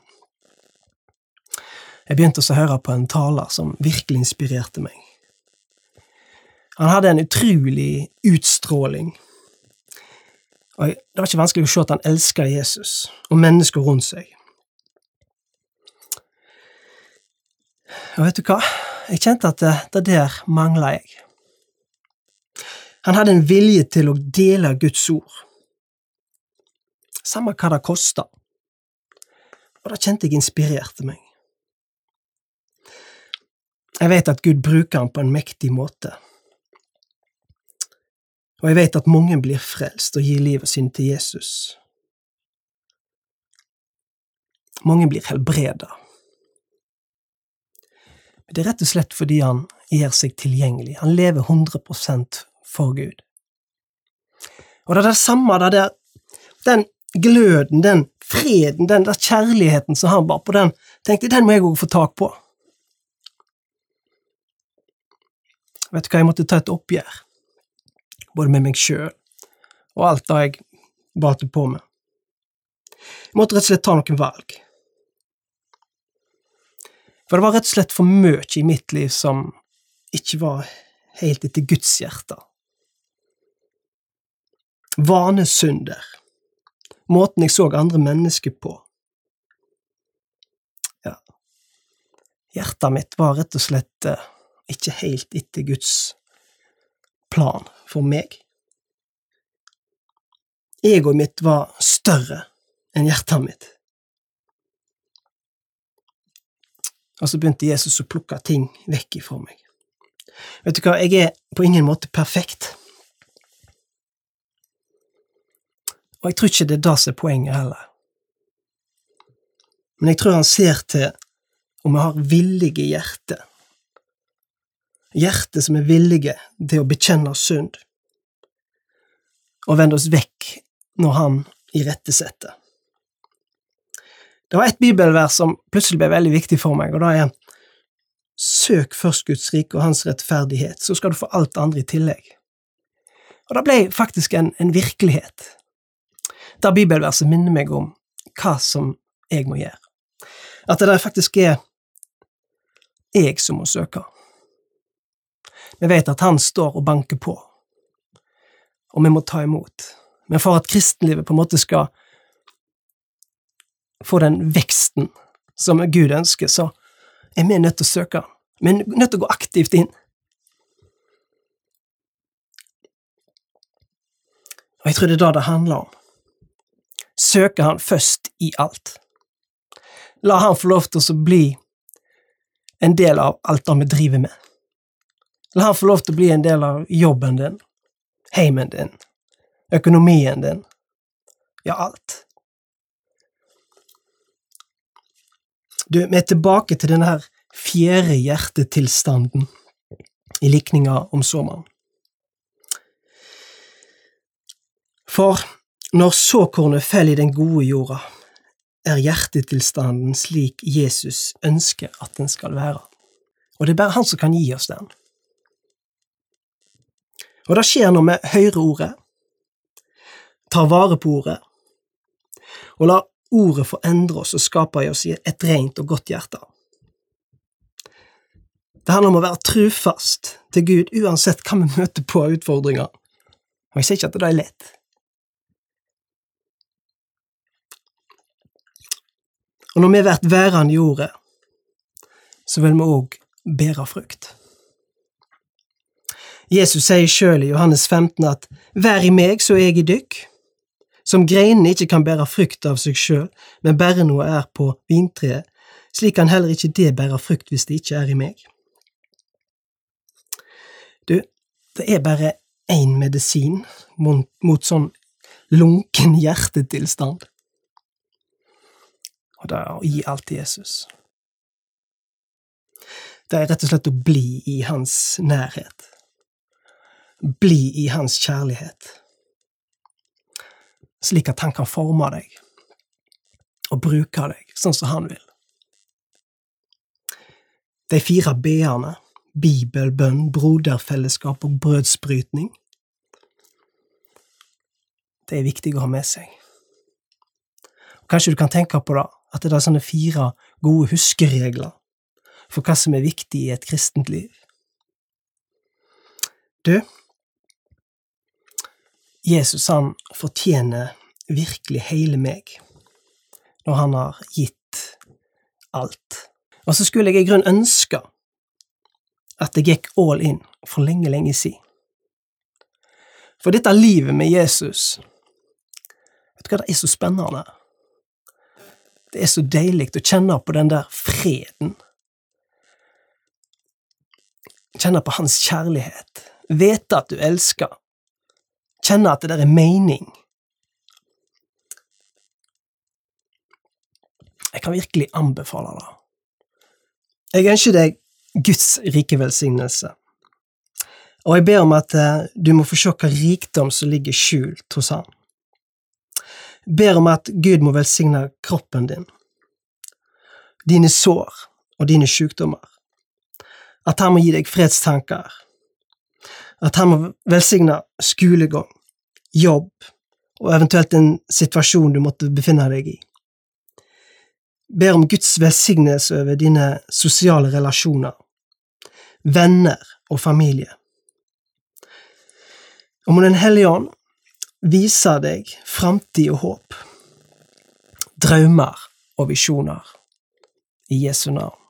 Jeg 2.09 2.19
begynte 2.19 2.43
å 2.45 2.57
høre 2.57 2.79
på 2.85 2.93
en 2.93 3.07
taler 3.09 3.49
som 3.53 3.77
virkelig 3.81 4.25
inspirerte 4.27 4.83
meg. 4.85 4.97
Han 6.77 6.91
hadde 6.91 7.13
en 7.13 7.23
utrolig 7.23 8.09
utstråling 8.27 9.15
og 10.75 10.89
Det 10.89 11.21
var 11.21 11.29
ikke 11.29 11.39
vanskelig 11.39 11.69
å 11.69 11.71
se 11.71 11.83
at 11.85 11.93
han 11.95 12.07
elsket 12.09 12.51
Jesus 12.51 12.93
og 13.31 13.39
mennesker 13.39 13.85
rundt 13.85 14.07
seg. 14.09 14.27
Og 18.19 18.25
vet 18.27 18.39
du 18.39 18.43
hva, 18.49 18.59
jeg 19.07 19.23
kjente 19.23 19.51
at 19.51 19.63
det, 19.63 19.75
det 19.95 20.03
der 20.09 20.35
mangla 20.51 20.97
jeg. 20.97 21.21
Han 23.07 23.19
hadde 23.19 23.37
en 23.37 23.47
vilje 23.47 23.85
til 23.99 24.11
å 24.11 24.17
dele 24.17 24.73
Guds 24.81 25.03
ord, 25.13 25.43
samme 27.23 27.55
hva 27.55 27.71
det 27.75 27.83
kosta, 27.85 28.25
og 29.85 29.93
det 29.93 30.01
kjente 30.01 30.27
jeg 30.27 30.41
inspirerte 30.41 31.07
meg. 31.07 31.24
Jeg 34.05 34.13
vet 34.13 34.29
at 34.29 34.45
Gud 34.45 34.61
bruker 34.61 35.01
ham 35.01 35.09
på 35.09 35.25
en 35.25 35.33
mektig 35.33 35.73
måte 35.73 36.13
og 38.65 38.71
jeg 38.71 38.79
vet 38.79 38.95
at 38.97 39.09
mange 39.13 39.37
blir 39.45 39.61
frelst 39.61 40.15
og 40.17 40.25
gir 40.25 40.39
livet 40.41 40.71
sin 40.71 40.87
til 40.89 41.11
Jesus. 41.13 41.49
Mange 44.89 45.05
blir 45.13 45.27
helbreda. 45.29 45.91
Det 48.49 48.63
er 48.63 48.71
rett 48.71 48.85
og 48.87 48.89
slett 48.89 49.13
fordi 49.13 49.43
han 49.45 49.67
gjør 49.93 50.17
seg 50.17 50.33
tilgjengelig. 50.41 50.97
Han 51.03 51.13
lever 51.13 51.45
100% 51.45 52.41
for 52.65 52.97
Gud. 52.97 53.21
Og 54.89 54.97
det 54.97 55.03
er 55.03 55.11
det 55.11 55.21
samme, 55.21 55.59
det 55.61 55.71
der, 55.75 55.93
den 56.65 56.87
gløden, 57.21 57.85
den 57.85 58.07
freden, 58.25 58.89
den 58.89 59.05
der 59.05 59.21
kjærligheten 59.21 59.99
som 59.99 60.15
han 60.15 60.31
bar 60.31 60.41
på, 60.41 60.57
den 60.57 60.73
tenkte 61.05 61.29
den 61.37 61.45
må 61.45 61.59
jeg 61.59 61.69
òg 61.69 61.77
få 61.83 61.91
tak 61.93 62.17
på. 62.17 62.33
Vet 65.95 66.07
du 66.07 66.11
hva, 66.11 66.21
jeg 66.21 66.27
måtte 66.27 66.47
ta 66.49 66.59
et 66.59 66.73
oppgjør 66.73 67.21
både 68.35 68.51
med 68.51 68.65
meg 68.67 68.79
sjøl 68.79 69.13
og 69.95 70.07
alt 70.09 70.25
det 70.27 70.39
jeg 70.43 70.55
balte 71.23 71.47
på 71.47 71.69
med. 71.71 71.83
Jeg 72.99 73.39
måtte 73.39 73.55
rett 73.55 73.63
og 73.63 73.69
slett 73.69 73.85
ta 73.87 73.95
noen 73.95 74.19
valg. 74.19 74.57
For 77.31 77.39
det 77.39 77.47
var 77.47 77.55
rett 77.55 77.69
og 77.69 77.73
slett 77.77 77.95
for 77.95 78.09
mye 78.09 78.43
i 78.59 78.65
mitt 78.67 78.95
liv 78.97 79.13
som 79.15 79.47
ikke 80.15 80.41
var 80.43 80.67
helt 81.21 81.47
etter 81.47 81.63
Guds 81.63 81.93
hjerte. 82.03 82.41
Vanesynder. 84.99 86.03
Måten 87.11 87.47
jeg 87.47 87.55
så 87.55 87.69
andre 87.75 88.01
mennesker 88.01 88.55
på. 88.59 88.75
Ja, 91.05 91.15
hjertet 92.57 92.95
mitt 92.95 93.19
var 93.21 93.37
rett 93.39 93.55
og 93.59 93.63
slett 93.63 94.09
eh, 94.09 94.31
ikke 94.71 94.94
helt 95.02 95.35
etter 95.37 95.66
Guds 95.66 96.14
plan 97.33 97.66
for 97.90 98.06
meg. 98.06 98.38
Egoet 100.85 101.18
mitt 101.18 101.42
var 101.44 101.73
større 101.83 102.44
enn 102.94 103.09
hjertet 103.09 103.44
mitt. 103.44 103.68
Og 107.23 107.30
så 107.30 107.38
begynte 107.40 107.68
Jesus 107.68 108.00
å 108.02 108.09
plukke 108.11 108.38
ting 108.44 108.66
vekk 108.90 109.21
ifra 109.21 109.38
meg. 109.40 109.61
Vet 110.64 110.76
du 110.76 110.83
hva, 110.85 110.97
jeg 110.99 111.14
er 111.28 111.35
på 111.56 111.64
ingen 111.66 111.87
måte 111.87 112.11
perfekt. 112.12 112.73
Og 116.23 116.30
jeg 116.30 116.38
tror 116.38 116.50
ikke 116.50 116.68
det 116.68 116.78
er 116.78 116.87
det 116.88 116.94
som 117.00 117.12
er 117.12 117.21
poenget 117.21 117.56
heller. 117.56 117.83
Men 120.00 120.12
jeg 120.12 120.21
tror 120.21 120.38
han 120.38 120.49
ser 120.49 120.80
til 120.90 121.11
om 121.85 121.94
vi 121.94 122.00
har 122.02 122.23
villige 122.33 122.87
hjerte. 122.88 123.38
Hjerte 125.14 125.62
som 125.62 125.78
er 125.78 125.87
villige 125.87 126.35
til 126.59 126.83
å 126.83 126.88
bekjenne 126.88 127.35
synd, 127.38 127.78
og 129.68 129.78
vende 129.78 129.97
oss 129.97 130.11
vekk 130.12 130.50
når 131.00 131.16
han 131.18 131.40
irettesetter. 131.75 132.56
Det 134.50 134.59
var 134.61 134.71
et 134.71 134.78
bibelvers 134.83 135.38
som 135.38 135.56
plutselig 135.73 135.99
ble 136.02 136.11
veldig 136.12 136.33
viktig 136.35 136.59
for 136.61 136.76
meg, 136.78 136.94
og 136.94 137.02
det 137.02 137.14
er 137.23 137.33
Søk 138.35 138.97
først 138.99 139.28
Guds 139.28 139.52
rike 139.54 139.78
og 139.78 139.85
Hans 139.85 140.00
rettferdighet, 140.09 140.83
så 140.83 140.97
skal 140.99 141.12
du 141.12 141.18
få 141.18 141.28
alt 141.30 141.54
andre 141.61 141.85
i 141.85 141.87
tillegg. 141.87 142.33
Og 143.47 143.59
det 143.59 143.62
ble 143.66 143.76
faktisk 143.94 144.35
en, 144.35 144.50
en 144.59 144.73
virkelighet. 144.75 145.52
Det 146.62 146.73
bibelverset 146.75 147.28
minner 147.30 147.54
meg 147.54 147.71
om 147.71 147.92
hva 148.40 148.56
som 148.59 148.94
jeg 149.30 149.47
må 149.47 149.61
gjøre. 149.61 149.78
At 150.66 150.80
det 150.80 150.88
der 150.90 151.02
faktisk 151.02 151.37
er 151.38 151.61
jeg 153.14 153.38
som 153.38 153.61
må 153.61 153.68
søke. 153.71 154.02
Vi 155.81 155.90
vet 155.90 156.09
at 156.09 156.21
Han 156.21 156.38
står 156.38 156.76
og 156.76 156.85
banker 156.85 157.16
på, 157.16 157.35
og 158.95 159.04
vi 159.04 159.11
må 159.11 159.21
ta 159.21 159.43
imot. 159.43 159.90
Men 160.26 160.40
for 160.40 160.57
at 160.57 160.69
kristenlivet 160.71 161.26
på 161.26 161.35
en 161.35 161.40
måte 161.40 161.59
skal 161.61 161.90
få 164.04 164.21
den 164.23 164.40
veksten 164.54 165.11
som 165.57 165.83
Gud 165.90 166.12
ønsker, 166.12 166.49
så 166.49 166.71
er 167.37 167.49
vi 167.49 167.59
nødt 167.59 167.78
til 167.81 167.87
å 167.87 167.93
søke. 167.93 168.23
Vi 168.61 168.71
er 168.71 168.85
nødt 168.87 169.11
til 169.12 169.21
å 169.21 169.25
gå 169.25 169.33
aktivt 169.33 169.75
inn. 169.75 169.90
Og 174.85 174.90
jeg 174.90 174.99
tror 174.99 175.09
det 175.09 175.16
er 175.16 175.23
det 175.25 175.35
det 175.38 175.49
handler 175.49 175.87
om. 175.87 175.93
Søke 177.16 177.62
Han 177.62 177.78
først 177.81 178.28
i 178.40 178.52
alt. 178.59 178.99
La 180.23 180.38
Han 180.43 180.57
få 180.57 180.69
lov 180.69 180.88
til 180.90 181.00
å 181.00 181.16
bli 181.25 181.45
en 182.85 182.97
del 182.97 183.19
av 183.19 183.38
alt 183.49 183.64
det 183.64 183.76
vi 183.81 183.90
driver 183.97 184.25
med. 184.26 184.35
La 185.55 185.69
Han 185.69 185.75
få 185.75 185.87
lov 185.87 186.03
til 186.03 186.15
å 186.15 186.19
bli 186.19 186.31
en 186.35 186.43
del 186.43 186.65
av 186.67 186.85
jobben 186.91 187.37
din, 187.39 187.59
heimen 188.35 188.71
din, 188.73 188.91
økonomien 189.73 190.43
din, 190.43 190.65
ja, 191.65 191.75
alt. 191.75 192.25
Du, 195.87 196.01
vi 196.07 196.17
er 196.17 196.27
tilbake 196.27 196.77
til 196.77 196.90
denne 196.90 197.07
her 197.07 197.29
fjerde 197.55 198.17
hjertetilstanden 198.19 199.47
i 200.43 200.51
likninga 200.51 200.97
om 201.14 201.23
sommeren. 201.23 201.62
For 205.09 205.38
når 205.95 206.11
såkornet 206.19 206.83
faller 206.83 207.14
i 207.14 207.21
den 207.23 207.31
gode 207.33 207.62
jorda, 207.69 208.01
er 208.85 208.99
hjertetilstanden 209.01 210.17
slik 210.19 210.61
Jesus 210.67 211.31
ønsker 211.47 211.95
at 212.03 212.19
den 212.19 212.29
skal 212.29 212.57
være, 212.59 212.83
og 213.57 213.67
det 213.67 213.77
er 213.77 213.81
bare 213.85 213.95
han 213.95 214.05
som 214.05 214.21
kan 214.21 214.35
gi 214.35 214.49
oss 214.57 214.67
den. 214.69 214.90
Og 217.48 217.57
det 217.59 217.64
skjer 217.68 217.90
noe 217.92 218.07
med 218.07 218.24
høyreordet. 218.33 218.94
ordet, 218.94 219.04
tar 220.54 220.66
vare 220.70 220.96
på 220.96 221.18
ordet, 221.18 221.38
og 222.78 222.87
lar 222.87 223.07
ordet 223.35 223.66
få 223.66 223.80
endre 223.87 224.22
oss 224.22 224.37
og 224.37 224.42
skape 224.42 224.85
i 224.85 224.90
oss 224.92 225.07
et 225.11 225.46
rent 225.48 225.80
og 225.83 225.88
godt 225.94 226.12
hjerte. 226.12 226.38
Det 228.85 228.92
handler 228.92 229.11
om 229.11 229.18
å 229.18 229.24
være 229.24 229.40
trufast 229.42 230.37
til 230.52 230.66
Gud 230.68 230.92
uansett 231.00 231.42
hva 231.42 231.59
vi 231.62 231.70
møter 231.72 232.07
på 232.07 232.22
av 232.22 232.37
utfordringer, 232.37 232.87
og 232.87 233.80
jeg 233.80 233.88
sier 233.88 233.98
ikke 233.98 234.12
at 234.12 234.18
det 234.20 234.28
er 234.28 234.38
lett. 234.38 234.70
Og 239.74 239.83
når 239.83 239.90
vi 239.90 240.04
vært 240.07 240.30
værende 240.30 240.76
i 240.76 240.78
ordet, 240.78 241.11
så 242.46 242.62
vil 242.62 242.76
vi 242.78 242.87
òg 242.87 243.18
bære 243.59 243.88
frukt. 243.90 244.30
Jesus 246.52 246.87
sier 246.90 247.09
sjøl 247.11 247.46
i 247.46 247.50
Johannes 247.52 247.87
15 247.88 248.24
at 248.28 248.48
vær 248.74 249.04
i 249.04 249.12
meg, 249.14 249.42
så 249.42 249.57
er 249.57 249.68
jeg 249.68 249.83
i 249.83 249.88
dykk 249.94 250.22
som 251.04 251.26
greinene 251.28 251.74
ikke 251.74 251.88
kan 251.92 252.04
bære 252.04 252.26
frukt 252.28 252.66
av 252.66 252.78
seg 252.80 252.96
sjøl, 252.96 253.26
men 253.62 253.78
bare 253.80 254.07
noe 254.09 254.24
er 254.24 254.48
på 254.57 254.70
vintreet, 254.90 255.44
slik 255.94 256.16
kan 256.16 256.30
heller 256.33 256.50
ikke 256.50 256.72
det 256.74 256.94
bære 256.96 257.20
frukt 257.20 257.52
hvis 257.52 257.68
det 257.68 257.83
ikke 257.83 258.00
er 258.00 258.11
i 258.11 258.16
meg. 258.18 258.40
Du, 261.09 261.20
det 261.76 261.87
er 261.87 262.00
bare 262.02 262.35
én 262.72 262.96
medisin 262.96 263.61
mot, 264.00 264.24
mot 264.42 264.64
sånn 264.64 264.88
lunken 265.52 266.16
hjertetilstand, 266.16 267.28
og 269.42 269.50
det 269.52 269.61
er 269.61 269.72
å 269.74 269.80
gi 269.85 270.00
alt 270.09 270.24
til 270.24 270.40
Jesus. 270.40 270.87
Det 273.28 273.42
er 273.42 273.50
rett 273.50 273.64
og 273.66 273.70
slett 273.70 273.90
å 273.90 273.98
bli 274.09 274.40
i 274.48 274.62
hans 274.64 275.18
nærhet, 275.20 275.90
bli 277.25 277.71
i 277.85 277.89
hans 277.93 278.19
kjærlighet 278.21 278.93
slik 281.05 281.29
at 281.29 281.41
han 281.45 281.53
kan 281.53 281.69
forme 281.69 282.09
deg 282.15 282.29
og 283.73 283.81
bruke 283.85 284.29
deg 284.33 284.53
sånn 284.59 284.77
som 284.77 284.91
han 284.93 285.09
vil. 285.11 285.23
De 287.93 288.01
fire 288.01 288.35
b-ene, 288.41 288.95
Bibel, 289.35 289.91
bønn, 289.93 290.29
broderfellesskap 290.33 291.45
og 291.45 291.59
brødsbrytning, 291.63 292.53
det 295.29 295.41
er 295.41 295.47
viktig 295.47 295.75
å 295.75 295.85
ha 295.85 295.91
med 295.91 296.07
seg. 296.07 296.29
Og 298.05 298.09
kanskje 298.13 298.35
du 298.35 298.39
kan 298.39 298.53
tenke 298.53 298.79
på 298.79 298.97
det, 298.97 299.07
at 299.35 299.43
det 299.43 299.53
er 299.57 299.65
sånne 299.65 299.83
fire 299.83 300.31
gode 300.63 300.93
huskeregler 300.93 301.73
for 302.53 302.63
hva 302.63 302.77
som 302.79 302.95
er 302.95 303.03
viktig 303.03 303.47
i 303.49 303.53
et 303.55 303.65
kristent 303.67 304.13
liv. 304.13 304.31
Du, 306.65 306.79
Jesus 309.25 309.69
han 309.69 309.95
fortjener 310.15 310.93
virkelig 311.29 311.81
hele 311.89 312.19
meg 312.21 312.59
når 313.65 313.75
han 313.75 313.95
har 313.97 314.19
gitt 314.37 314.81
alt. 315.73 316.19
Og 316.67 316.77
så 316.77 316.85
skulle 316.85 317.13
jeg 317.13 317.25
i 317.25 317.29
grunnen 317.29 317.49
ønske 317.49 318.03
at 319.41 319.57
jeg 319.57 319.67
gikk 319.71 319.89
all 319.99 320.21
in 320.21 320.43
for 320.69 320.85
lenge, 320.85 321.11
lenge 321.11 321.35
siden. 321.35 321.61
For 323.43 323.53
dette 323.53 323.73
livet 323.77 324.15
med 324.17 324.31
Jesus, 324.33 325.01
vet 326.37 326.47
du 326.47 326.55
hva, 326.55 326.61
det 326.63 326.73
er 326.73 326.79
så 326.79 326.89
spennende. 326.89 327.43
Det 329.13 329.25
er 329.25 329.31
så 329.31 329.45
deilig 329.45 329.91
å 329.93 330.03
kjenne 330.05 330.39
på 330.41 330.55
den 330.57 330.71
der 330.73 330.89
freden. 330.93 331.75
Kjenne 334.81 335.05
på 335.05 335.17
hans 335.19 335.37
kjærlighet. 335.45 336.25
Vite 336.49 336.99
at 336.99 337.13
du 337.13 337.21
elsker 337.21 337.77
kjenne 338.85 339.12
at 339.12 339.25
det 339.25 339.33
der 339.33 339.42
er 339.44 339.51
mening. 339.51 340.07
Jeg 344.55 344.62
kan 344.62 344.73
virkelig 344.73 345.09
anbefale 345.14 345.75
det. 345.79 345.90
Jeg 347.35 347.51
ønsker 347.51 347.75
deg 347.75 347.97
Guds 348.35 348.79
rike 348.94 349.18
velsignelse, 349.18 349.90
og 351.25 351.37
jeg 351.38 351.44
ber 351.49 351.64
om 351.64 351.73
at 351.75 351.94
eh, 351.99 352.27
du 352.35 352.53
må 352.55 352.66
få 352.66 352.79
se 352.79 352.92
hva 352.92 353.11
rikdom 353.11 353.70
som 353.75 353.90
ligger 353.90 354.14
skjult 354.14 354.77
hos 354.77 354.92
Han. 354.94 355.07
Jeg 356.66 356.77
ber 356.79 357.01
om 357.01 357.09
at 357.11 357.31
Gud 357.33 357.64
må 357.64 357.73
velsigne 357.75 358.29
kroppen 358.44 358.87
din, 358.90 359.07
dine 360.68 360.90
sår 360.92 361.33
og 361.81 361.88
dine 361.90 362.07
sykdommer, 362.11 362.62
at 363.87 364.01
Han 364.01 364.14
må 364.14 364.23
gi 364.23 364.35
deg 364.37 364.51
fredstanker, 364.51 365.33
at 366.64 366.77
han 366.81 366.88
må 366.88 366.98
velsigne 367.31 367.81
skolegang, 368.03 368.68
jobb 369.33 369.70
og 370.40 370.53
eventuelt 370.57 370.94
en 370.96 371.11
situasjon 371.33 371.92
du 371.92 372.00
måtte 372.03 372.31
befinne 372.33 372.68
deg 372.72 372.94
i. 372.94 373.00
ber 374.68 374.96
om 374.96 375.09
Guds 375.09 375.38
velsignelse 375.38 376.16
over 376.22 376.37
dine 376.37 376.79
sosiale 376.88 377.50
relasjoner, 377.53 378.14
venner 379.22 379.83
og 380.11 380.20
familie. 380.20 380.72
Og 383.07 383.14
må 383.14 383.20
Den 383.20 383.35
hellige 383.35 383.68
ånd 383.68 383.88
vise 384.62 385.18
deg 385.20 385.53
framtid 385.68 386.33
og 386.33 386.38
håp, 386.42 386.74
drømmer 388.16 388.88
og 389.18 389.29
visjoner. 389.29 389.85
I 390.90 391.07
Jesu 391.07 391.31
navn. 391.31 391.63